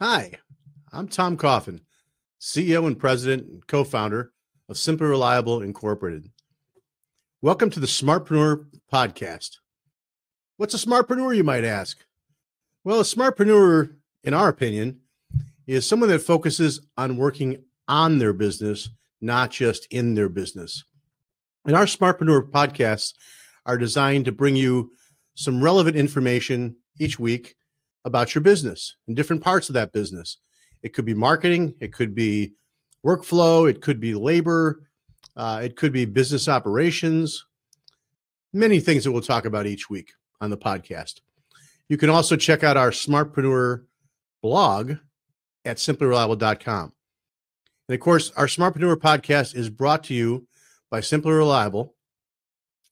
Hi, 0.00 0.30
I'm 0.92 1.08
Tom 1.08 1.36
Coffin, 1.36 1.80
CEO 2.40 2.86
and 2.86 2.96
President 2.96 3.48
and 3.48 3.66
co 3.66 3.82
founder 3.82 4.30
of 4.68 4.78
Simply 4.78 5.08
Reliable 5.08 5.60
Incorporated. 5.60 6.30
Welcome 7.42 7.68
to 7.70 7.80
the 7.80 7.88
Smartpreneur 7.88 8.64
Podcast. 8.92 9.56
What's 10.56 10.74
a 10.74 10.86
smartpreneur, 10.86 11.34
you 11.34 11.42
might 11.42 11.64
ask? 11.64 11.98
Well, 12.84 13.00
a 13.00 13.02
smartpreneur, 13.02 13.96
in 14.22 14.34
our 14.34 14.48
opinion, 14.48 15.00
is 15.66 15.84
someone 15.84 16.10
that 16.10 16.20
focuses 16.20 16.80
on 16.96 17.16
working 17.16 17.64
on 17.88 18.18
their 18.18 18.32
business, 18.32 18.90
not 19.20 19.50
just 19.50 19.88
in 19.90 20.14
their 20.14 20.28
business. 20.28 20.84
And 21.66 21.74
our 21.74 21.86
Smartpreneur 21.86 22.48
podcasts 22.48 23.14
are 23.66 23.76
designed 23.76 24.26
to 24.26 24.32
bring 24.32 24.54
you 24.54 24.92
some 25.34 25.60
relevant 25.60 25.96
information 25.96 26.76
each 27.00 27.18
week 27.18 27.56
about 28.08 28.34
your 28.34 28.42
business 28.42 28.96
and 29.06 29.14
different 29.14 29.44
parts 29.44 29.68
of 29.68 29.74
that 29.74 29.92
business. 29.92 30.38
It 30.82 30.92
could 30.92 31.04
be 31.04 31.14
marketing, 31.14 31.74
it 31.80 31.92
could 31.92 32.14
be 32.14 32.54
workflow, 33.06 33.70
it 33.70 33.80
could 33.80 34.00
be 34.00 34.14
labor, 34.14 34.82
uh, 35.36 35.60
it 35.62 35.76
could 35.76 35.92
be 35.92 36.04
business 36.04 36.48
operations, 36.48 37.46
many 38.52 38.80
things 38.80 39.04
that 39.04 39.12
we'll 39.12 39.22
talk 39.22 39.44
about 39.44 39.66
each 39.66 39.88
week 39.88 40.12
on 40.40 40.50
the 40.50 40.56
podcast. 40.56 41.20
You 41.88 41.96
can 41.96 42.10
also 42.10 42.36
check 42.36 42.64
out 42.64 42.76
our 42.76 42.90
Smartpreneur 42.90 43.84
blog 44.42 44.94
at 45.64 45.78
simplyreliable.com. 45.78 46.92
And 47.88 47.94
of 47.94 48.00
course, 48.00 48.30
our 48.36 48.46
Smartpreneur 48.46 48.96
podcast 48.96 49.54
is 49.54 49.70
brought 49.70 50.04
to 50.04 50.14
you 50.14 50.46
by 50.90 51.00
Simply 51.00 51.32
Reliable, 51.32 51.94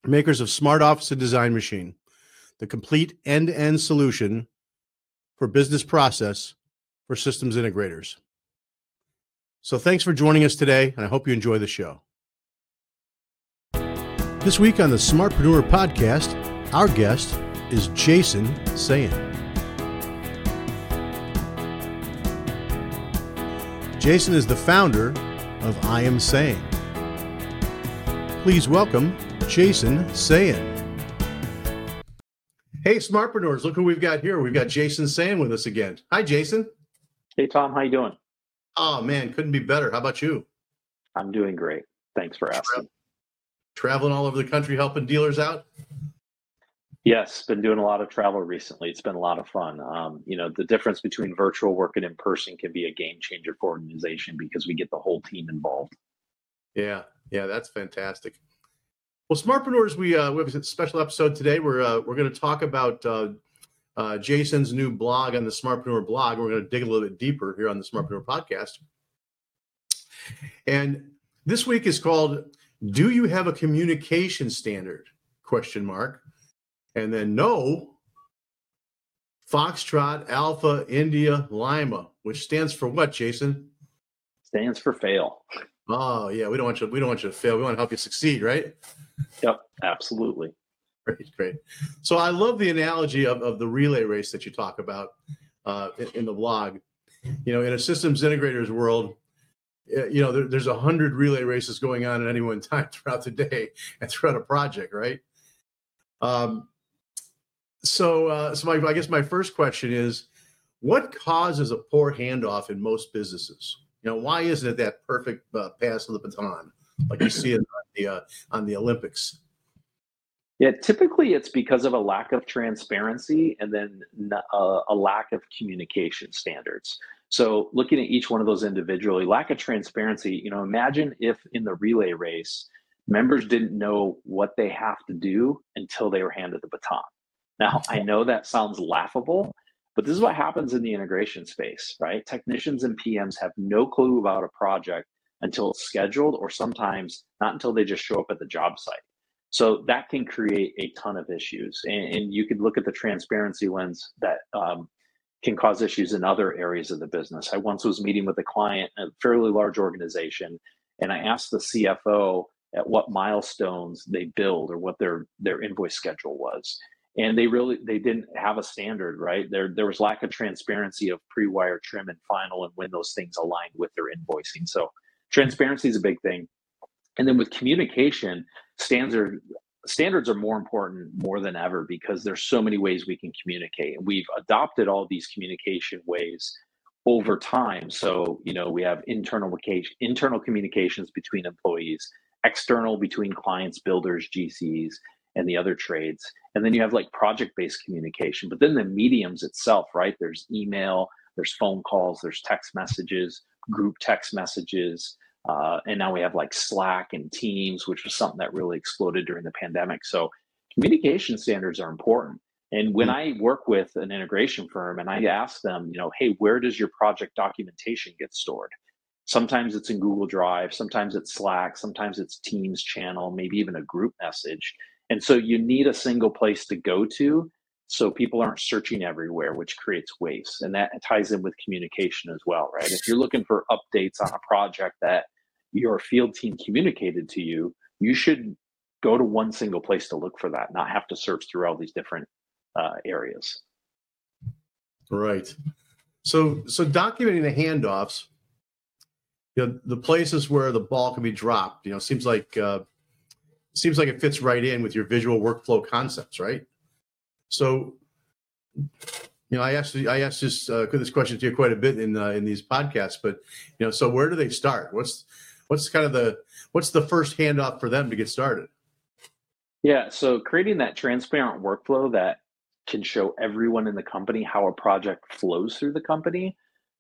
makers 0.05 0.41
of 0.41 0.51
Smart 0.51 0.83
Office 0.83 1.11
and 1.11 1.21
Design 1.21 1.53
Machine, 1.53 1.95
the 2.59 2.67
complete 2.67 3.19
end 3.25 3.49
to 3.49 3.59
end 3.59 3.81
solution 3.81 4.47
for 5.37 5.47
business 5.47 5.83
process 5.83 6.55
for 7.07 7.15
systems 7.15 7.57
integrators. 7.57 8.17
So 9.61 9.79
thanks 9.79 10.03
for 10.03 10.13
joining 10.13 10.45
us 10.45 10.55
today, 10.55 10.95
and 10.97 11.05
I 11.05 11.09
hope 11.09 11.27
you 11.27 11.35
enjoy 11.35 11.59
the 11.59 11.67
show. 11.67 12.03
This 13.73 14.61
week 14.61 14.79
on 14.79 14.91
the 14.91 14.97
Smartpreneur 14.97 15.69
podcast, 15.69 16.35
our 16.73 16.89
guest 16.89 17.39
is 17.71 17.89
Jason 17.89 18.47
Sayen. 18.77 19.11
Jason 23.99 24.35
is 24.35 24.47
the 24.47 24.55
founder 24.55 25.11
of 25.63 25.85
I 25.85 26.03
Am 26.03 26.19
Sayen. 26.19 26.63
Please 28.45 28.69
welcome 28.69 29.17
Jason 29.49 30.05
Sayen. 30.11 30.76
Hey, 32.87 32.99
smartpreneurs! 32.99 33.65
Look 33.65 33.75
who 33.75 33.83
we've 33.83 34.01
got 34.01 34.21
here. 34.21 34.41
We've 34.41 34.55
got 34.55 34.69
Jason 34.69 35.07
Sayen 35.07 35.41
with 35.41 35.53
us 35.53 35.67
again. 35.67 35.99
Hi, 36.13 36.23
Jason. 36.23 36.69
Hey, 37.37 37.49
Tom. 37.49 37.73
How 37.73 37.81
you 37.81 37.91
doing? 37.91 38.17
Oh 38.77 39.03
man, 39.03 39.33
couldn't 39.33 39.51
be 39.51 39.59
better. 39.59 39.91
How 39.91 39.99
about 39.99 40.23
you? 40.23 40.47
I'm 41.17 41.33
doing 41.33 41.57
great. 41.57 41.83
Thanks 42.15 42.39
for 42.39 42.53
asking. 42.53 42.87
Traveling 43.75 44.13
all 44.13 44.25
over 44.25 44.37
the 44.37 44.49
country, 44.49 44.77
helping 44.77 45.05
dealers 45.05 45.41
out. 45.41 45.67
Yes, 47.03 47.43
been 47.43 47.61
doing 47.61 47.81
a 47.81 47.85
lot 47.85 48.01
of 48.01 48.09
travel 48.09 48.41
recently. 48.41 48.89
It's 48.89 49.03
been 49.03 49.17
a 49.17 49.19
lot 49.19 49.41
of 49.41 49.49
fun. 49.49 49.81
Um, 49.81 50.23
you 50.25 50.37
know, 50.37 50.53
the 50.57 50.63
difference 50.63 51.01
between 51.01 51.35
virtual 51.35 51.75
work 51.75 51.97
and 51.97 52.05
in 52.05 52.15
person 52.15 52.57
can 52.57 52.71
be 52.71 52.85
a 52.85 52.95
game 52.95 53.17
changer 53.21 53.57
for 53.61 53.71
organization 53.71 54.37
because 54.39 54.69
we 54.69 54.75
get 54.75 54.93
the 54.93 54.99
whole 54.99 55.21
team 55.23 55.49
involved. 55.51 55.97
Yeah, 56.77 57.03
yeah, 57.33 57.47
that's 57.47 57.69
fantastic. 57.69 58.35
Well, 59.29 59.37
Smartpreneurs, 59.37 59.97
we 59.97 60.17
uh, 60.17 60.31
we 60.31 60.45
have 60.45 60.55
a 60.55 60.63
special 60.63 61.01
episode 61.01 61.35
today. 61.35 61.59
We're 61.59 61.83
uh, 61.83 61.99
we're 61.99 62.15
going 62.15 62.33
to 62.33 62.41
talk 62.41 62.63
about 62.63 63.05
uh, 63.05 63.31
uh, 63.97 64.19
Jason's 64.19 64.73
new 64.73 64.89
blog 64.93 65.35
on 65.35 65.43
the 65.43 65.51
Smartpreneur 65.51 66.07
blog. 66.07 66.39
We're 66.39 66.51
going 66.51 66.63
to 66.63 66.69
dig 66.69 66.85
a 66.85 66.87
little 66.87 67.09
bit 67.09 67.19
deeper 67.19 67.53
here 67.59 67.69
on 67.69 67.77
the 67.77 67.85
Smartpreneur 67.85 68.25
podcast. 68.25 68.79
And 70.69 71.11
this 71.45 71.67
week 71.67 71.87
is 71.87 71.99
called 71.99 72.57
"Do 72.85 73.11
you 73.11 73.25
have 73.25 73.49
a 73.49 73.53
communication 73.53 74.49
standard?" 74.49 75.09
Question 75.43 75.85
mark. 75.85 76.23
And 76.95 77.13
then 77.13 77.35
no. 77.35 77.95
Foxtrot 79.51 80.29
Alpha 80.29 80.85
India 80.89 81.47
Lima, 81.51 82.09
which 82.23 82.43
stands 82.43 82.73
for 82.73 82.89
what, 82.89 83.13
Jason? 83.13 83.71
Stands 84.43 84.79
for 84.81 84.93
fail. 84.93 85.43
Oh 85.89 86.29
yeah, 86.29 86.49
we 86.49 86.57
don't 86.57 86.67
want 86.67 86.81
you. 86.81 86.89
We 86.89 86.99
don't 86.99 87.09
want 87.09 87.23
you 87.23 87.31
to 87.31 87.35
fail. 87.35 87.57
We 87.57 87.63
want 87.63 87.77
to 87.77 87.81
help 87.81 87.91
you 87.91 87.97
succeed, 87.97 88.43
right? 88.43 88.75
Yep, 89.43 89.61
absolutely. 89.83 90.53
Great, 91.05 91.37
great. 91.37 91.55
So 92.03 92.17
I 92.17 92.31
love 92.31 92.59
the 92.59 92.71
analogy 92.71 93.27
of, 93.27 93.41
of 93.41 93.59
the 93.59 93.69
relay 93.69 94.03
race 94.03 94.33
that 94.33 94.45
you 94.45 94.51
talk 94.51 94.81
about 94.81 95.11
uh, 95.65 95.91
in, 95.99 96.09
in, 96.15 96.25
the 96.25 96.33
blog. 96.33 96.79
You 97.45 97.53
know, 97.53 97.63
in 97.63 97.73
a 97.73 97.79
systems 97.79 98.23
integrators 98.23 98.71
world, 98.71 99.15
eh, 99.97 100.07
you 100.11 100.21
know, 100.21 100.33
there, 100.33 100.49
there's 100.49 100.67
a 100.67 100.77
hundred 100.77 101.15
relay 101.15 101.45
races 101.45 101.79
going 101.79 102.07
on 102.07 102.23
at 102.23 102.29
any 102.29 102.41
one 102.41 102.61
time 102.61 102.89
throughout 102.93 103.23
the 103.23 103.31
day 103.31 103.69
and 104.01 104.11
throughout 104.11 104.37
a 104.37 104.41
project, 104.41 104.93
right? 104.93 105.21
Um, 106.21 106.69
so, 107.85 108.27
uh, 108.27 108.55
so 108.57 108.67
my, 108.67 108.89
I 108.89 108.93
guess 108.93 109.09
my 109.09 109.23
first 109.23 109.55
question 109.55 109.93
is, 109.93 110.27
what 110.81 111.15
causes 111.15 111.71
a 111.71 111.77
poor 111.77 112.13
handoff 112.13 112.69
in 112.69 112.83
most 112.83 113.13
businesses? 113.13 113.77
You 114.07 114.13
know, 114.13 114.19
why 114.19 114.43
isn't 114.43 114.71
it 114.71 114.77
that 114.77 115.05
perfect 115.05 115.53
uh, 115.53 115.71
pass 115.81 116.09
of 116.09 116.13
the 116.13 116.21
baton 116.21 116.71
like 117.11 117.21
you 117.21 117.29
see 117.29 117.55
it 117.55 117.59
on 117.59 117.83
the 117.97 118.07
uh, 118.07 118.21
on 118.53 118.65
the 118.65 118.77
Olympics? 118.77 119.39
Yeah, 120.61 120.71
typically 120.81 121.35
it's 121.35 121.49
because 121.49 121.85
of 121.85 121.93
a 121.93 121.99
lack 121.99 122.31
of 122.31 122.47
transparency 122.47 123.57
and 123.59 123.75
then 123.75 124.03
uh, 124.33 124.83
a 124.89 124.95
lack 124.95 125.33
of 125.33 125.43
communication 125.59 126.31
standards. 126.31 127.01
So 127.31 127.69
looking 127.73 127.99
at 127.99 128.05
each 128.05 128.31
one 128.31 128.41
of 128.41 128.47
those 128.47 128.63
individually, 128.63 129.27
lack 129.27 129.51
of 129.51 129.59
transparency, 129.59 130.37
you 130.37 130.51
know, 130.53 130.63
imagine 130.63 131.13
if 131.19 131.39
in 131.53 131.65
the 131.65 131.75
relay 131.75 132.13
race, 132.13 132.69
members 133.09 133.45
didn't 133.45 133.77
know 133.77 134.19
what 134.23 134.55
they 134.57 134.69
have 134.69 135.05
to 135.09 135.15
do 135.15 135.61
until 135.75 136.11
they 136.11 136.23
were 136.23 136.31
handed 136.31 136.61
the 136.63 136.69
baton. 136.69 137.03
Now, 137.59 137.83
I 137.89 138.03
know 138.03 138.23
that 138.23 138.47
sounds 138.47 138.79
laughable, 138.79 139.53
but 139.97 140.05
this 140.05 140.15
is 140.15 140.21
what 140.21 140.37
happens 140.37 140.75
in 140.75 140.83
the 140.83 140.93
integration 140.93 141.47
space, 141.47 141.97
right? 141.99 142.25
Technicians 142.27 142.85
and 142.85 143.01
PMs 143.01 143.35
have 143.41 143.53
no 143.57 143.87
clue 143.87 144.21
about 144.21 144.45
a 144.45 144.49
project 144.57 145.09
until 145.41 145.71
it's 145.71 145.83
scheduled, 145.83 146.37
or 146.39 146.51
sometimes 146.51 147.25
not 147.41 147.55
until 147.55 147.73
they 147.73 147.85
just 147.85 148.05
show 148.05 148.21
up 148.21 148.27
at 148.31 148.39
the 148.39 148.47
job 148.47 148.79
site. 148.79 149.01
So 149.51 149.85
that 149.87 150.09
can 150.11 150.27
create 150.27 150.75
a 150.79 150.93
ton 151.01 151.17
of 151.17 151.31
issues. 151.31 151.81
And, 151.85 152.15
and 152.15 152.35
you 152.35 152.47
could 152.47 152.61
look 152.61 152.77
at 152.77 152.85
the 152.85 152.93
transparency 152.93 153.69
lens 153.69 154.13
that 154.21 154.39
um, 154.53 154.89
can 155.43 155.57
cause 155.57 155.81
issues 155.81 156.13
in 156.13 156.25
other 156.25 156.57
areas 156.59 156.91
of 156.91 157.01
the 157.01 157.07
business. 157.07 157.51
I 157.53 157.57
once 157.57 157.85
was 157.85 158.03
meeting 158.03 158.27
with 158.27 158.39
a 158.39 158.45
client, 158.45 158.91
a 158.99 159.07
fairly 159.23 159.51
large 159.51 159.79
organization, 159.79 160.59
and 161.01 161.11
I 161.11 161.19
asked 161.19 161.51
the 161.51 161.59
CFO 161.59 162.45
at 162.77 162.89
what 162.89 163.11
milestones 163.11 164.05
they 164.05 164.25
build 164.37 164.71
or 164.71 164.77
what 164.79 164.99
their 164.99 165.27
their 165.39 165.63
invoice 165.63 165.95
schedule 165.95 166.37
was 166.37 166.79
and 167.19 167.37
they 167.37 167.47
really 167.47 167.79
they 167.87 167.99
didn't 167.99 168.27
have 168.37 168.59
a 168.59 168.63
standard 168.63 169.19
right? 169.19 169.47
There 169.51 169.73
there 169.75 169.87
was 169.87 170.01
lack 170.01 170.23
of 170.23 170.31
transparency 170.31 171.09
of 171.11 171.21
pre-wire 171.31 171.81
trim 171.83 172.09
and 172.09 172.19
final 172.29 172.65
and 172.65 172.73
when 172.75 172.91
those 172.91 173.13
things 173.15 173.37
aligned 173.37 173.73
with 173.75 173.91
their 173.95 174.07
invoicing. 174.07 174.67
So 174.67 174.91
transparency 175.33 175.89
is 175.89 175.97
a 175.97 176.01
big 176.01 176.21
thing. 176.21 176.49
And 177.19 177.27
then 177.27 177.39
with 177.39 177.51
communication 177.51 178.45
standards 178.79 179.43
standards 179.87 180.29
are 180.29 180.35
more 180.35 180.57
important 180.57 181.11
more 181.17 181.41
than 181.41 181.57
ever 181.57 181.87
because 181.89 182.25
there's 182.25 182.43
so 182.43 182.61
many 182.61 182.77
ways 182.77 183.07
we 183.07 183.17
can 183.17 183.33
communicate. 183.41 183.97
And 183.97 184.07
we've 184.07 184.27
adopted 184.37 184.89
all 184.89 185.07
these 185.09 185.29
communication 185.29 186.01
ways 186.07 186.53
over 187.07 187.39
time. 187.39 187.91
So 187.91 188.41
you 188.45 188.53
know 188.53 188.69
we 188.69 188.83
have 188.83 189.03
internal 189.07 189.57
internal 190.01 190.41
communications 190.41 191.11
between 191.13 191.47
employees 191.47 192.07
external 192.45 192.97
between 192.97 193.33
clients 193.33 193.81
builders 193.81 194.29
gcs 194.35 194.93
and 195.37 195.49
the 195.49 195.57
other 195.57 195.75
trades. 195.75 196.25
And 196.55 196.65
then 196.65 196.75
you 196.75 196.81
have 196.81 196.93
like 196.93 197.13
project 197.13 197.53
based 197.57 197.85
communication, 197.85 198.49
but 198.49 198.59
then 198.59 198.75
the 198.75 198.85
mediums 198.85 199.43
itself, 199.43 199.87
right? 199.95 200.17
There's 200.19 200.47
email, 200.53 201.09
there's 201.37 201.55
phone 201.55 201.83
calls, 201.83 202.21
there's 202.23 202.43
text 202.43 202.75
messages, 202.75 203.43
group 203.71 203.97
text 204.01 204.35
messages. 204.35 205.17
Uh, 205.49 205.79
and 205.87 205.99
now 205.99 206.13
we 206.13 206.21
have 206.21 206.35
like 206.35 206.53
Slack 206.53 207.11
and 207.13 207.31
Teams, 207.31 207.87
which 207.87 208.03
was 208.03 208.17
something 208.17 208.39
that 208.39 208.53
really 208.53 208.77
exploded 208.77 209.27
during 209.27 209.45
the 209.45 209.53
pandemic. 209.53 210.05
So 210.05 210.31
communication 210.75 211.39
standards 211.39 211.79
are 211.79 211.91
important. 211.91 212.41
And 212.73 212.93
when 212.95 213.09
mm-hmm. 213.09 213.39
I 213.39 213.41
work 213.41 213.69
with 213.69 213.95
an 213.95 214.11
integration 214.11 214.69
firm 214.69 214.99
and 214.99 215.09
I 215.09 215.23
ask 215.25 215.61
them, 215.63 215.91
you 215.93 216.01
know, 216.01 216.11
hey, 216.19 216.35
where 216.39 216.59
does 216.59 216.81
your 216.81 216.91
project 216.99 217.37
documentation 217.37 218.13
get 218.19 218.35
stored? 218.35 218.71
Sometimes 219.27 219.75
it's 219.75 219.91
in 219.91 219.99
Google 219.99 220.27
Drive, 220.27 220.73
sometimes 220.73 221.17
it's 221.17 221.35
Slack, 221.35 221.77
sometimes 221.77 222.19
it's 222.19 222.39
Teams 222.39 222.83
channel, 222.83 223.33
maybe 223.33 223.57
even 223.59 223.77
a 223.77 223.83
group 223.83 224.15
message. 224.23 224.75
And 225.11 225.23
so 225.23 225.35
you 225.35 225.59
need 225.59 225.87
a 225.87 225.95
single 225.95 226.31
place 226.31 226.67
to 226.67 226.77
go 226.77 227.05
to 227.17 227.51
so 227.89 228.11
people 228.11 228.43
aren't 228.43 228.61
searching 228.61 229.05
everywhere, 229.05 229.55
which 229.55 229.77
creates 229.77 230.13
waste. 230.21 230.63
And 230.63 230.75
that 230.75 230.91
ties 231.07 231.31
in 231.33 231.43
with 231.43 231.55
communication 231.65 232.33
as 232.33 232.41
well, 232.45 232.71
right? 232.75 232.91
If 232.91 233.07
you're 233.07 233.17
looking 233.17 233.45
for 233.45 233.65
updates 233.71 234.21
on 234.21 234.29
a 234.29 234.39
project 234.47 234.97
that 235.03 235.27
your 235.73 235.99
field 235.99 236.35
team 236.35 236.57
communicated 236.65 237.29
to 237.31 237.43
you, 237.43 237.75
you 238.01 238.15
should 238.15 238.57
go 239.03 239.17
to 239.17 239.23
one 239.23 239.53
single 239.53 239.81
place 239.81 240.09
to 240.09 240.17
look 240.17 240.39
for 240.41 240.51
that, 240.51 240.73
not 240.73 240.91
have 240.91 241.07
to 241.09 241.17
search 241.17 241.47
through 241.51 241.69
all 241.69 241.77
these 241.77 241.93
different 241.93 242.27
uh, 242.75 242.95
areas. 243.05 243.63
Right. 245.11 245.55
So, 246.25 246.65
so 246.67 246.85
documenting 246.85 247.43
the 247.43 247.55
handoffs, 247.55 248.25
you 249.55 249.67
know, 249.67 249.79
the 249.85 249.97
places 249.97 250.51
where 250.51 250.73
the 250.73 250.81
ball 250.81 251.15
can 251.15 251.23
be 251.23 251.31
dropped, 251.31 251.87
you 251.87 251.93
know, 251.93 252.01
seems 252.01 252.27
like 252.27 252.57
uh, 252.57 252.81
seems 253.79 253.99
like 253.99 254.09
it 254.09 254.21
fits 254.21 254.41
right 254.41 254.65
in 254.65 254.83
with 254.83 254.95
your 254.95 255.05
visual 255.05 255.41
workflow 255.41 255.87
concepts, 255.87 256.41
right? 256.41 256.65
So, 257.49 257.95
you 258.75 259.59
know, 259.59 259.63
I 259.63 259.75
asked 259.75 259.97
I 259.97 260.21
asked 260.21 260.41
this 260.41 260.69
uh, 260.69 260.87
this 260.93 261.11
question 261.11 261.39
to 261.39 261.47
you 261.47 261.55
quite 261.55 261.73
a 261.73 261.77
bit 261.77 261.99
in 261.99 262.17
uh, 262.17 262.31
in 262.31 262.45
these 262.45 262.63
podcasts, 262.63 263.17
but 263.23 263.39
you 263.79 263.87
know, 263.87 263.91
so 263.91 264.09
where 264.09 264.29
do 264.29 264.37
they 264.37 264.49
start? 264.49 264.93
What's 264.93 265.25
what's 265.69 265.89
kind 265.89 266.05
of 266.05 266.13
the 266.13 266.39
what's 266.73 266.91
the 266.91 267.03
first 267.03 267.39
handoff 267.39 267.81
for 267.81 267.89
them 267.89 268.11
to 268.11 268.17
get 268.17 268.29
started? 268.29 268.69
Yeah, 269.83 270.09
so 270.09 270.41
creating 270.41 270.79
that 270.79 270.97
transparent 270.97 271.63
workflow 271.63 272.11
that 272.13 272.39
can 272.87 273.03
show 273.03 273.35
everyone 273.41 273.87
in 273.87 273.95
the 273.95 274.03
company 274.03 274.43
how 274.43 274.67
a 274.67 274.73
project 274.73 275.33
flows 275.33 275.77
through 275.77 275.93
the 275.93 276.01
company, 276.01 276.57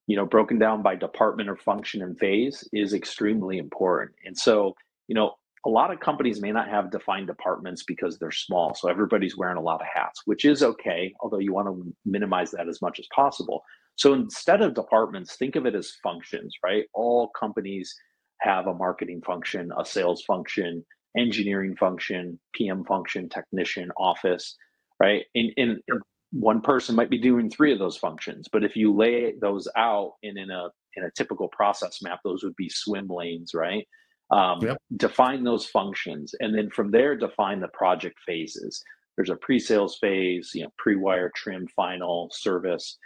you 0.07 0.17
know, 0.17 0.25
broken 0.25 0.59
down 0.59 0.83
by 0.83 0.95
department 0.95 1.49
or 1.49 1.57
function 1.57 2.03
and 2.03 2.19
phase 2.19 2.69
is 2.73 2.93
extremely 2.93 3.59
important. 3.59 4.13
And 4.25 4.37
so, 4.37 4.77
you 5.09 5.15
know, 5.15 5.35
a 5.67 5.69
lot 5.69 5.93
of 5.93 6.01
companies 6.01 6.41
may 6.41 6.53
not 6.53 6.69
have 6.69 6.91
defined 6.91 7.27
departments 7.27 7.83
because 7.83 8.19
they're 8.19 8.31
small. 8.31 8.75
So 8.75 8.89
everybody's 8.89 9.37
wearing 9.37 9.57
a 9.57 9.63
lot 9.63 9.81
of 9.81 9.87
hats, 9.93 10.23
which 10.25 10.45
is 10.45 10.63
okay, 10.63 11.13
although 11.21 11.39
you 11.39 11.53
want 11.53 11.69
to 11.69 11.95
minimize 12.05 12.53
that 12.53 12.69
as 12.69 12.81
much 12.81 12.99
as 12.99 13.07
possible. 13.15 13.63
So 13.97 14.15
instead 14.15 14.63
of 14.63 14.75
departments, 14.75 15.37
think 15.37 15.57
of 15.57 15.67
it 15.67 15.75
as 15.75 15.93
functions, 16.03 16.55
right? 16.65 16.85
All 16.95 17.31
companies 17.39 17.95
have 18.41 18.67
a 18.67 18.75
marketing 18.75 19.23
function, 19.27 19.71
a 19.79 19.85
sales 19.85 20.23
function, 20.23 20.85
engineering 21.19 21.77
function, 21.77 22.39
PM 22.55 22.85
function, 22.85 23.29
technician, 23.29 23.91
office 23.97 24.57
right? 25.01 25.25
And, 25.35 25.53
and, 25.57 25.79
one 26.33 26.61
person 26.61 26.97
might 26.97 27.09
be 27.09 27.19
doing 27.19 27.49
three 27.49 27.73
of 27.73 27.79
those 27.79 27.97
functions, 27.97 28.49
but 28.51 28.65
if 28.65 28.75
you 28.77 28.93
lay 28.93 29.35
those 29.41 29.69
out 29.77 30.15
in, 30.25 30.37
in 30.37 30.51
a 30.51 30.69
in 30.97 31.05
a 31.05 31.11
typical 31.17 31.49
process 31.49 32.03
map, 32.03 32.19
those 32.25 32.43
would 32.43 32.57
be 32.57 32.69
swim 32.69 33.07
lanes, 33.09 33.53
right? 33.55 33.87
Um, 34.31 34.61
yep. 34.61 34.79
Define 34.97 35.45
those 35.45 35.67
functions, 35.67 36.35
and 36.41 36.57
then 36.57 36.71
from 36.71 36.91
there, 36.91 37.17
define 37.17 37.61
the 37.61 37.69
project 37.69 38.17
phases. 38.27 38.83
There's 39.17 39.31
a 39.31 39.37
pre-sales 39.37 39.99
phase, 40.01 40.51
you 40.55 40.65
know, 40.65 40.73
pre-wire, 40.79 41.31
trim, 41.35 41.69
final, 41.69 42.29
service, 42.33 42.99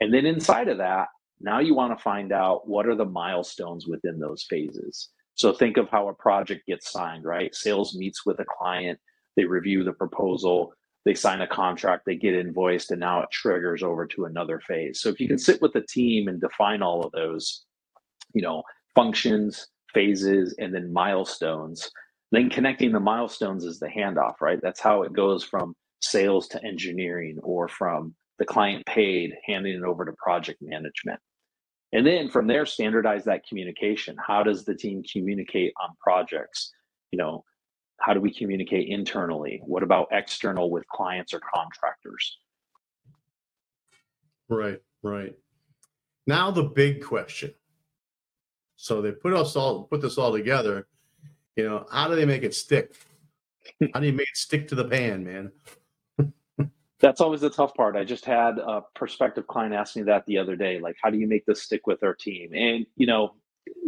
and 0.00 0.12
then 0.12 0.26
inside 0.26 0.68
of 0.68 0.78
that, 0.78 1.08
now 1.40 1.60
you 1.60 1.74
want 1.74 1.96
to 1.96 2.02
find 2.02 2.32
out 2.32 2.68
what 2.68 2.86
are 2.86 2.96
the 2.96 3.04
milestones 3.04 3.86
within 3.86 4.18
those 4.18 4.44
phases. 4.48 5.10
So 5.34 5.52
think 5.52 5.76
of 5.76 5.88
how 5.90 6.08
a 6.08 6.14
project 6.14 6.66
gets 6.66 6.90
signed, 6.90 7.24
right? 7.24 7.54
Sales 7.54 7.96
meets 7.96 8.24
with 8.24 8.38
a 8.40 8.44
client, 8.44 8.98
they 9.36 9.44
review 9.44 9.84
the 9.84 9.92
proposal, 9.92 10.72
they 11.04 11.14
sign 11.14 11.40
a 11.40 11.46
contract, 11.46 12.04
they 12.06 12.16
get 12.16 12.34
invoiced, 12.34 12.90
and 12.90 13.00
now 13.00 13.20
it 13.20 13.30
triggers 13.30 13.82
over 13.82 14.06
to 14.06 14.24
another 14.24 14.60
phase. 14.60 15.00
So 15.00 15.08
if 15.08 15.20
you 15.20 15.28
can 15.28 15.38
sit 15.38 15.60
with 15.60 15.72
the 15.72 15.82
team 15.82 16.28
and 16.28 16.40
define 16.40 16.82
all 16.82 17.04
of 17.04 17.12
those, 17.12 17.64
you 18.32 18.42
know, 18.42 18.62
functions, 18.94 19.66
phases, 19.94 20.54
and 20.58 20.74
then 20.74 20.92
milestones, 20.92 21.90
then 22.32 22.50
connecting 22.50 22.92
the 22.92 23.00
milestones 23.00 23.64
is 23.64 23.78
the 23.78 23.86
handoff, 23.86 24.40
right? 24.40 24.60
That's 24.60 24.80
how 24.80 25.02
it 25.02 25.12
goes 25.12 25.44
from 25.44 25.74
sales 26.00 26.48
to 26.48 26.62
engineering 26.64 27.38
or 27.42 27.68
from 27.68 28.14
the 28.38 28.44
client 28.44 28.84
paid, 28.86 29.32
handing 29.46 29.74
it 29.74 29.84
over 29.84 30.04
to 30.04 30.12
project 30.12 30.58
management. 30.60 31.20
And 31.92 32.04
then 32.04 32.28
from 32.28 32.48
there, 32.48 32.66
standardize 32.66 33.24
that 33.24 33.46
communication. 33.46 34.16
How 34.24 34.42
does 34.42 34.64
the 34.64 34.74
team 34.74 35.04
communicate 35.10 35.72
on 35.80 35.90
projects? 36.00 36.72
You 37.12 37.18
know, 37.18 37.44
how 38.00 38.12
do 38.14 38.20
we 38.20 38.34
communicate 38.34 38.88
internally? 38.88 39.60
What 39.64 39.84
about 39.84 40.08
external 40.10 40.70
with 40.70 40.86
clients 40.88 41.32
or 41.32 41.40
contractors? 41.54 42.38
Right, 44.48 44.80
right. 45.04 45.34
Now 46.26 46.50
the 46.50 46.64
big 46.64 47.04
question. 47.04 47.54
So 48.84 49.00
they 49.00 49.12
put 49.12 49.32
us 49.32 49.56
all 49.56 49.84
put 49.84 50.02
this 50.02 50.18
all 50.18 50.30
together. 50.30 50.86
You 51.56 51.66
know, 51.66 51.86
how 51.90 52.06
do 52.06 52.16
they 52.16 52.26
make 52.26 52.42
it 52.42 52.54
stick? 52.54 52.94
How 53.94 54.00
do 54.00 54.06
you 54.06 54.12
make 54.12 54.28
it 54.28 54.36
stick 54.36 54.68
to 54.68 54.74
the 54.74 54.84
pan, 54.84 55.24
man? 55.24 55.52
That's 57.00 57.22
always 57.22 57.40
the 57.40 57.48
tough 57.48 57.72
part. 57.72 57.96
I 57.96 58.04
just 58.04 58.26
had 58.26 58.58
a 58.58 58.82
prospective 58.94 59.46
client 59.46 59.72
ask 59.72 59.96
me 59.96 60.02
that 60.02 60.26
the 60.26 60.36
other 60.36 60.54
day. 60.54 60.80
Like, 60.80 60.96
how 61.02 61.08
do 61.08 61.16
you 61.16 61.26
make 61.26 61.46
this 61.46 61.62
stick 61.62 61.86
with 61.86 62.02
our 62.02 62.14
team? 62.14 62.50
And 62.52 62.84
you 62.94 63.06
know, 63.06 63.36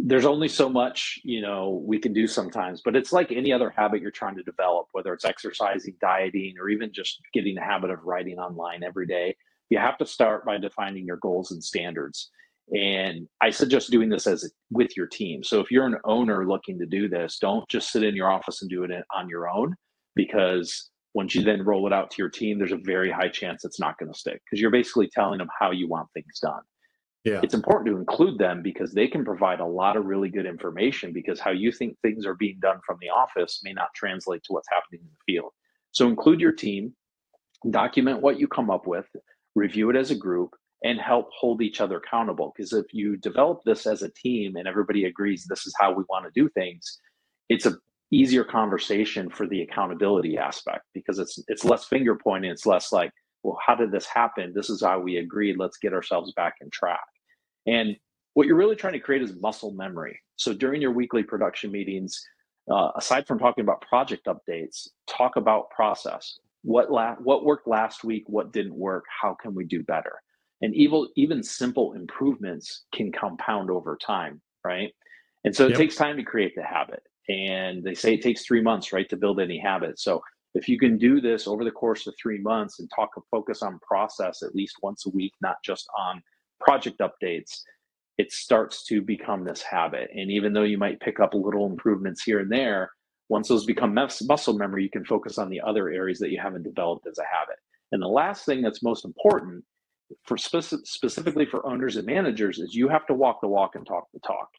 there's 0.03 0.25
only 0.25 0.47
so 0.47 0.67
much 0.67 1.19
you 1.23 1.41
know 1.41 1.83
we 1.85 1.99
can 1.99 2.11
do 2.11 2.25
sometimes 2.25 2.81
but 2.83 2.95
it's 2.95 3.13
like 3.13 3.31
any 3.31 3.53
other 3.53 3.69
habit 3.69 4.01
you're 4.01 4.09
trying 4.09 4.35
to 4.35 4.41
develop 4.41 4.87
whether 4.93 5.13
it's 5.13 5.25
exercising 5.25 5.93
dieting 6.01 6.55
or 6.59 6.69
even 6.69 6.91
just 6.91 7.21
getting 7.35 7.53
the 7.53 7.61
habit 7.61 7.91
of 7.91 8.03
writing 8.03 8.39
online 8.39 8.81
every 8.83 9.05
day 9.05 9.35
you 9.69 9.77
have 9.77 9.95
to 9.99 10.05
start 10.07 10.43
by 10.43 10.57
defining 10.57 11.05
your 11.05 11.17
goals 11.17 11.51
and 11.51 11.63
standards 11.63 12.31
and 12.75 13.27
i 13.41 13.49
suggest 13.49 13.91
doing 13.91 14.09
this 14.09 14.27
as 14.27 14.51
with 14.71 14.95
your 14.97 15.07
team 15.07 15.43
so 15.43 15.59
if 15.59 15.71
you're 15.71 15.85
an 15.85 15.97
owner 16.03 16.47
looking 16.47 16.77
to 16.77 16.85
do 16.85 17.07
this 17.07 17.37
don't 17.39 17.67
just 17.69 17.91
sit 17.91 18.03
in 18.03 18.15
your 18.15 18.29
office 18.29 18.61
and 18.61 18.69
do 18.69 18.83
it 18.83 18.91
on 19.15 19.29
your 19.29 19.49
own 19.49 19.73
because 20.15 20.89
once 21.13 21.33
you 21.33 21.43
then 21.43 21.63
roll 21.63 21.87
it 21.87 21.93
out 21.93 22.11
to 22.11 22.17
your 22.19 22.29
team 22.29 22.57
there's 22.57 22.73
a 22.73 22.79
very 22.83 23.11
high 23.11 23.29
chance 23.29 23.63
it's 23.63 23.79
not 23.79 23.97
going 23.97 24.11
to 24.11 24.19
stick 24.19 24.41
because 24.45 24.61
you're 24.61 24.71
basically 24.71 25.09
telling 25.13 25.37
them 25.37 25.49
how 25.59 25.71
you 25.71 25.87
want 25.87 26.07
things 26.13 26.39
done 26.41 26.61
yeah. 27.27 27.41
it's 27.43 27.53
important 27.53 27.87
to 27.87 27.99
include 27.99 28.37
them 28.37 28.61
because 28.61 28.93
they 28.93 29.07
can 29.07 29.25
provide 29.25 29.59
a 29.59 29.65
lot 29.65 29.97
of 29.97 30.05
really 30.05 30.29
good 30.29 30.45
information 30.45 31.11
because 31.11 31.39
how 31.39 31.51
you 31.51 31.73
think 31.73 31.97
things 31.99 32.25
are 32.25 32.35
being 32.35 32.57
done 32.61 32.79
from 32.85 32.97
the 33.01 33.09
office 33.09 33.59
may 33.63 33.73
not 33.73 33.89
translate 33.93 34.43
to 34.43 34.53
what's 34.53 34.69
happening 34.71 35.01
in 35.01 35.07
the 35.07 35.33
field. 35.33 35.51
So 35.91 36.07
include 36.07 36.39
your 36.39 36.53
team, 36.53 36.95
document 37.69 38.21
what 38.21 38.39
you 38.39 38.47
come 38.47 38.69
up 38.69 38.87
with, 38.87 39.07
review 39.55 39.89
it 39.89 39.97
as 39.97 40.09
a 40.09 40.15
group, 40.15 40.51
and 40.83 40.99
help 40.99 41.29
hold 41.31 41.61
each 41.61 41.81
other 41.81 41.97
accountable. 41.97 42.53
Because 42.55 42.73
if 42.73 42.93
you 42.93 43.17
develop 43.17 43.61
this 43.65 43.87
as 43.87 44.03
a 44.03 44.09
team 44.09 44.55
and 44.55 44.67
everybody 44.67 45.05
agrees 45.05 45.45
this 45.45 45.65
is 45.65 45.73
how 45.79 45.91
we 45.91 46.03
want 46.09 46.25
to 46.25 46.39
do 46.39 46.49
things, 46.49 46.99
it's 47.49 47.65
a 47.65 47.77
easier 48.11 48.43
conversation 48.43 49.29
for 49.29 49.47
the 49.47 49.61
accountability 49.61 50.37
aspect 50.37 50.85
because 50.93 51.19
it's 51.19 51.39
it's 51.47 51.65
less 51.65 51.85
finger 51.85 52.15
pointing, 52.15 52.51
it's 52.51 52.65
less 52.65 52.91
like, 52.91 53.11
well, 53.43 53.57
how 53.65 53.75
did 53.75 53.91
this 53.91 54.05
happen? 54.05 54.53
This 54.55 54.69
is 54.69 54.81
how 54.81 54.99
we 54.99 55.17
agreed. 55.17 55.57
Let's 55.57 55.77
get 55.77 55.93
ourselves 55.93 56.31
back 56.33 56.55
in 56.61 56.69
track. 56.69 56.99
And 57.65 57.95
what 58.33 58.47
you're 58.47 58.55
really 58.55 58.75
trying 58.75 58.93
to 58.93 58.99
create 58.99 59.23
is 59.23 59.33
muscle 59.41 59.71
memory. 59.71 60.19
So 60.35 60.53
during 60.53 60.81
your 60.81 60.91
weekly 60.91 61.23
production 61.23 61.71
meetings, 61.71 62.21
uh, 62.71 62.91
aside 62.95 63.25
from 63.25 63.39
talking 63.39 63.63
about 63.63 63.81
project 63.81 64.27
updates, 64.27 64.89
talk 65.07 65.37
about 65.37 65.69
process. 65.71 66.39
What 66.63 66.91
la- 66.91 67.15
what 67.15 67.45
worked 67.45 67.67
last 67.67 68.03
week? 68.03 68.23
What 68.27 68.51
didn't 68.51 68.75
work? 68.75 69.05
How 69.21 69.35
can 69.41 69.55
we 69.55 69.65
do 69.65 69.83
better? 69.83 70.21
And 70.61 70.73
even 70.75 71.07
even 71.15 71.43
simple 71.43 71.93
improvements 71.93 72.85
can 72.93 73.11
compound 73.11 73.69
over 73.69 73.97
time, 73.97 74.41
right? 74.63 74.91
And 75.45 75.55
so 75.55 75.65
it 75.65 75.71
yep. 75.71 75.77
takes 75.77 75.95
time 75.95 76.17
to 76.17 76.23
create 76.23 76.53
the 76.55 76.63
habit. 76.63 77.03
And 77.29 77.83
they 77.83 77.93
say 77.93 78.15
it 78.15 78.21
takes 78.21 78.45
three 78.45 78.61
months, 78.61 78.91
right, 78.93 79.07
to 79.09 79.17
build 79.17 79.39
any 79.39 79.59
habit. 79.59 79.99
So 79.99 80.21
if 80.53 80.67
you 80.67 80.79
can 80.79 80.97
do 80.97 81.21
this 81.21 81.47
over 81.47 81.63
the 81.63 81.71
course 81.71 82.07
of 82.07 82.15
three 82.21 82.39
months 82.39 82.79
and 82.79 82.89
talk 82.95 83.11
focus 83.29 83.61
on 83.61 83.79
process 83.79 84.41
at 84.41 84.55
least 84.55 84.77
once 84.81 85.05
a 85.05 85.09
week, 85.09 85.33
not 85.41 85.57
just 85.63 85.87
on 85.97 86.21
project 86.59 86.99
updates, 86.99 87.61
it 88.17 88.31
starts 88.31 88.83
to 88.85 89.01
become 89.01 89.43
this 89.43 89.61
habit. 89.61 90.09
And 90.15 90.31
even 90.31 90.53
though 90.53 90.63
you 90.63 90.77
might 90.77 90.99
pick 90.99 91.19
up 91.19 91.33
little 91.33 91.67
improvements 91.67 92.23
here 92.23 92.39
and 92.39 92.51
there, 92.51 92.89
once 93.29 93.49
those 93.49 93.65
become 93.65 93.93
muscle 93.93 94.57
memory, 94.57 94.83
you 94.83 94.89
can 94.89 95.05
focus 95.05 95.37
on 95.37 95.49
the 95.49 95.61
other 95.61 95.89
areas 95.89 96.17
that 96.19 96.31
you 96.31 96.39
haven't 96.41 96.63
developed 96.63 97.05
as 97.07 97.19
a 97.19 97.23
habit. 97.23 97.57
And 97.91 98.01
the 98.01 98.07
last 98.07 98.45
thing 98.45 98.61
that's 98.61 98.81
most 98.81 99.05
important 99.05 99.63
for 100.25 100.37
specifically 100.37 101.45
for 101.45 101.65
owners 101.65 101.97
and 101.97 102.05
managers 102.05 102.59
is 102.59 102.73
you 102.73 102.87
have 102.89 103.05
to 103.07 103.13
walk 103.13 103.41
the 103.41 103.47
walk 103.47 103.75
and 103.75 103.85
talk 103.85 104.05
the 104.13 104.19
talk. 104.19 104.49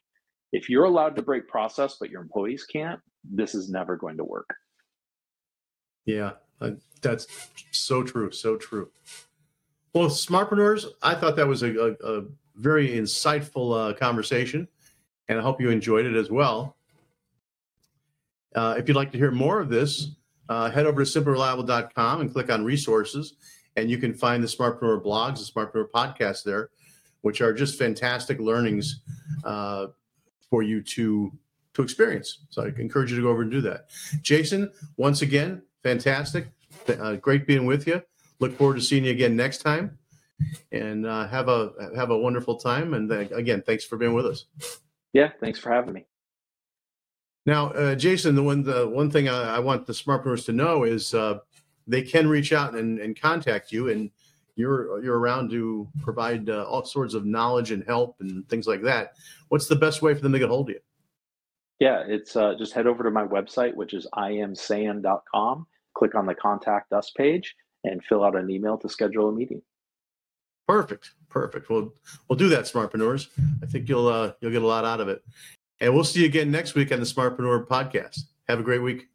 If 0.51 0.69
you're 0.69 0.85
allowed 0.85 1.15
to 1.15 1.21
break 1.21 1.47
process, 1.47 1.97
but 1.99 2.09
your 2.09 2.21
employees 2.21 2.65
can't, 2.65 2.99
this 3.23 3.53
is 3.53 3.69
never 3.69 3.95
going 3.95 4.17
to 4.17 4.23
work. 4.23 4.49
Yeah, 6.05 6.31
that's 7.01 7.27
so 7.71 8.03
true. 8.03 8.31
So 8.31 8.57
true. 8.57 8.89
Well, 9.93 10.07
smartpreneurs, 10.07 10.85
I 11.01 11.15
thought 11.15 11.35
that 11.35 11.47
was 11.47 11.63
a, 11.63 11.75
a, 11.77 12.17
a 12.19 12.23
very 12.55 12.89
insightful 12.89 13.91
uh, 13.91 13.93
conversation, 13.93 14.67
and 15.27 15.39
I 15.39 15.41
hope 15.41 15.61
you 15.61 15.69
enjoyed 15.69 16.05
it 16.05 16.15
as 16.15 16.29
well. 16.29 16.75
Uh, 18.55 18.75
if 18.77 18.87
you'd 18.87 18.95
like 18.95 19.11
to 19.11 19.17
hear 19.17 19.31
more 19.31 19.59
of 19.59 19.69
this, 19.69 20.11
uh, 20.47 20.69
head 20.69 20.85
over 20.85 21.03
to 21.03 21.21
simplereliable.com 21.21 22.21
and 22.21 22.31
click 22.31 22.51
on 22.51 22.65
resources, 22.65 23.33
and 23.79 23.89
you 23.89 23.97
can 23.97 24.13
find 24.13 24.43
the 24.43 24.47
Smartpreneur 24.47 25.03
blogs, 25.03 25.37
the 25.37 25.51
Smartpreneur 25.51 25.89
podcast 25.89 26.43
there, 26.43 26.69
which 27.21 27.41
are 27.41 27.53
just 27.53 27.79
fantastic 27.79 28.39
learnings 28.39 29.01
uh, 29.43 29.87
for 30.49 30.63
you 30.63 30.81
to 30.81 31.31
to 31.73 31.81
experience. 31.81 32.39
So 32.49 32.63
I 32.63 32.67
encourage 32.79 33.11
you 33.11 33.17
to 33.17 33.23
go 33.23 33.29
over 33.29 33.41
and 33.41 33.51
do 33.51 33.61
that. 33.61 33.89
Jason, 34.21 34.71
once 34.97 35.21
again, 35.21 35.61
fantastic, 35.83 36.47
uh, 36.87 37.15
great 37.15 37.45
being 37.47 37.65
with 37.65 37.87
you. 37.87 38.01
Look 38.39 38.57
forward 38.57 38.75
to 38.75 38.81
seeing 38.81 39.05
you 39.05 39.11
again 39.11 39.35
next 39.35 39.59
time, 39.59 39.97
and 40.71 41.05
uh, 41.05 41.27
have 41.27 41.47
a 41.47 41.71
have 41.95 42.09
a 42.09 42.17
wonderful 42.17 42.55
time. 42.57 42.93
And 42.93 43.11
uh, 43.11 43.19
again, 43.31 43.63
thanks 43.65 43.83
for 43.83 43.97
being 43.97 44.13
with 44.13 44.25
us. 44.25 44.45
Yeah, 45.13 45.31
thanks 45.39 45.59
for 45.59 45.71
having 45.71 45.93
me. 45.93 46.05
Now, 47.45 47.71
uh, 47.71 47.95
Jason, 47.95 48.35
the 48.35 48.43
one 48.43 48.63
the 48.63 48.87
one 48.87 49.09
thing 49.09 49.29
I, 49.29 49.55
I 49.55 49.59
want 49.59 49.87
the 49.87 49.93
smartpreneurs 49.93 50.45
to 50.45 50.53
know 50.53 50.83
is 50.83 51.13
uh, 51.13 51.39
they 51.89 52.03
can 52.03 52.27
reach 52.27 52.53
out 52.53 52.75
and, 52.75 52.99
and 52.99 53.19
contact 53.19 53.71
you, 53.71 53.89
and 53.89 54.11
you're 54.55 55.03
you're 55.03 55.19
around 55.19 55.49
to 55.51 55.87
provide 56.01 56.49
uh, 56.49 56.63
all 56.63 56.85
sorts 56.85 57.13
of 57.13 57.25
knowledge 57.25 57.71
and 57.71 57.83
help 57.83 58.17
and 58.19 58.47
things 58.49 58.67
like 58.67 58.81
that. 58.83 59.13
What's 59.49 59.67
the 59.67 59.75
best 59.75 60.01
way 60.01 60.13
for 60.13 60.21
them 60.21 60.33
to 60.33 60.39
get 60.39 60.49
hold 60.49 60.69
of 60.69 60.75
you? 60.75 60.81
Yeah, 61.79 62.03
it's 62.05 62.35
uh, 62.35 62.55
just 62.57 62.73
head 62.73 62.87
over 62.87 63.03
to 63.03 63.11
my 63.11 63.25
website, 63.25 63.73
which 63.73 63.93
is 63.93 64.05
iamsayen.com. 64.13 65.65
Click 65.95 66.15
on 66.15 66.25
the 66.25 66.35
contact 66.35 66.91
us 66.93 67.11
page 67.11 67.55
and 67.85 68.03
fill 68.03 68.23
out 68.23 68.35
an 68.35 68.49
email 68.49 68.77
to 68.77 68.89
schedule 68.89 69.29
a 69.29 69.31
meeting. 69.31 69.61
Perfect, 70.67 71.11
perfect. 71.29 71.69
We'll 71.69 71.93
we'll 72.27 72.37
do 72.37 72.49
that, 72.49 72.65
smartpreneurs. 72.65 73.27
I 73.63 73.65
think 73.65 73.89
you'll 73.89 74.07
uh, 74.07 74.33
you'll 74.41 74.51
get 74.51 74.61
a 74.61 74.67
lot 74.67 74.85
out 74.85 74.99
of 74.99 75.07
it. 75.07 75.23
And 75.81 75.93
we'll 75.93 76.03
see 76.03 76.19
you 76.19 76.25
again 76.25 76.51
next 76.51 76.75
week 76.75 76.91
on 76.91 76.99
the 76.99 77.05
Smartpreneur 77.05 77.65
podcast. 77.65 78.19
Have 78.49 78.59
a 78.59 78.63
great 78.63 78.81
week. 78.83 79.07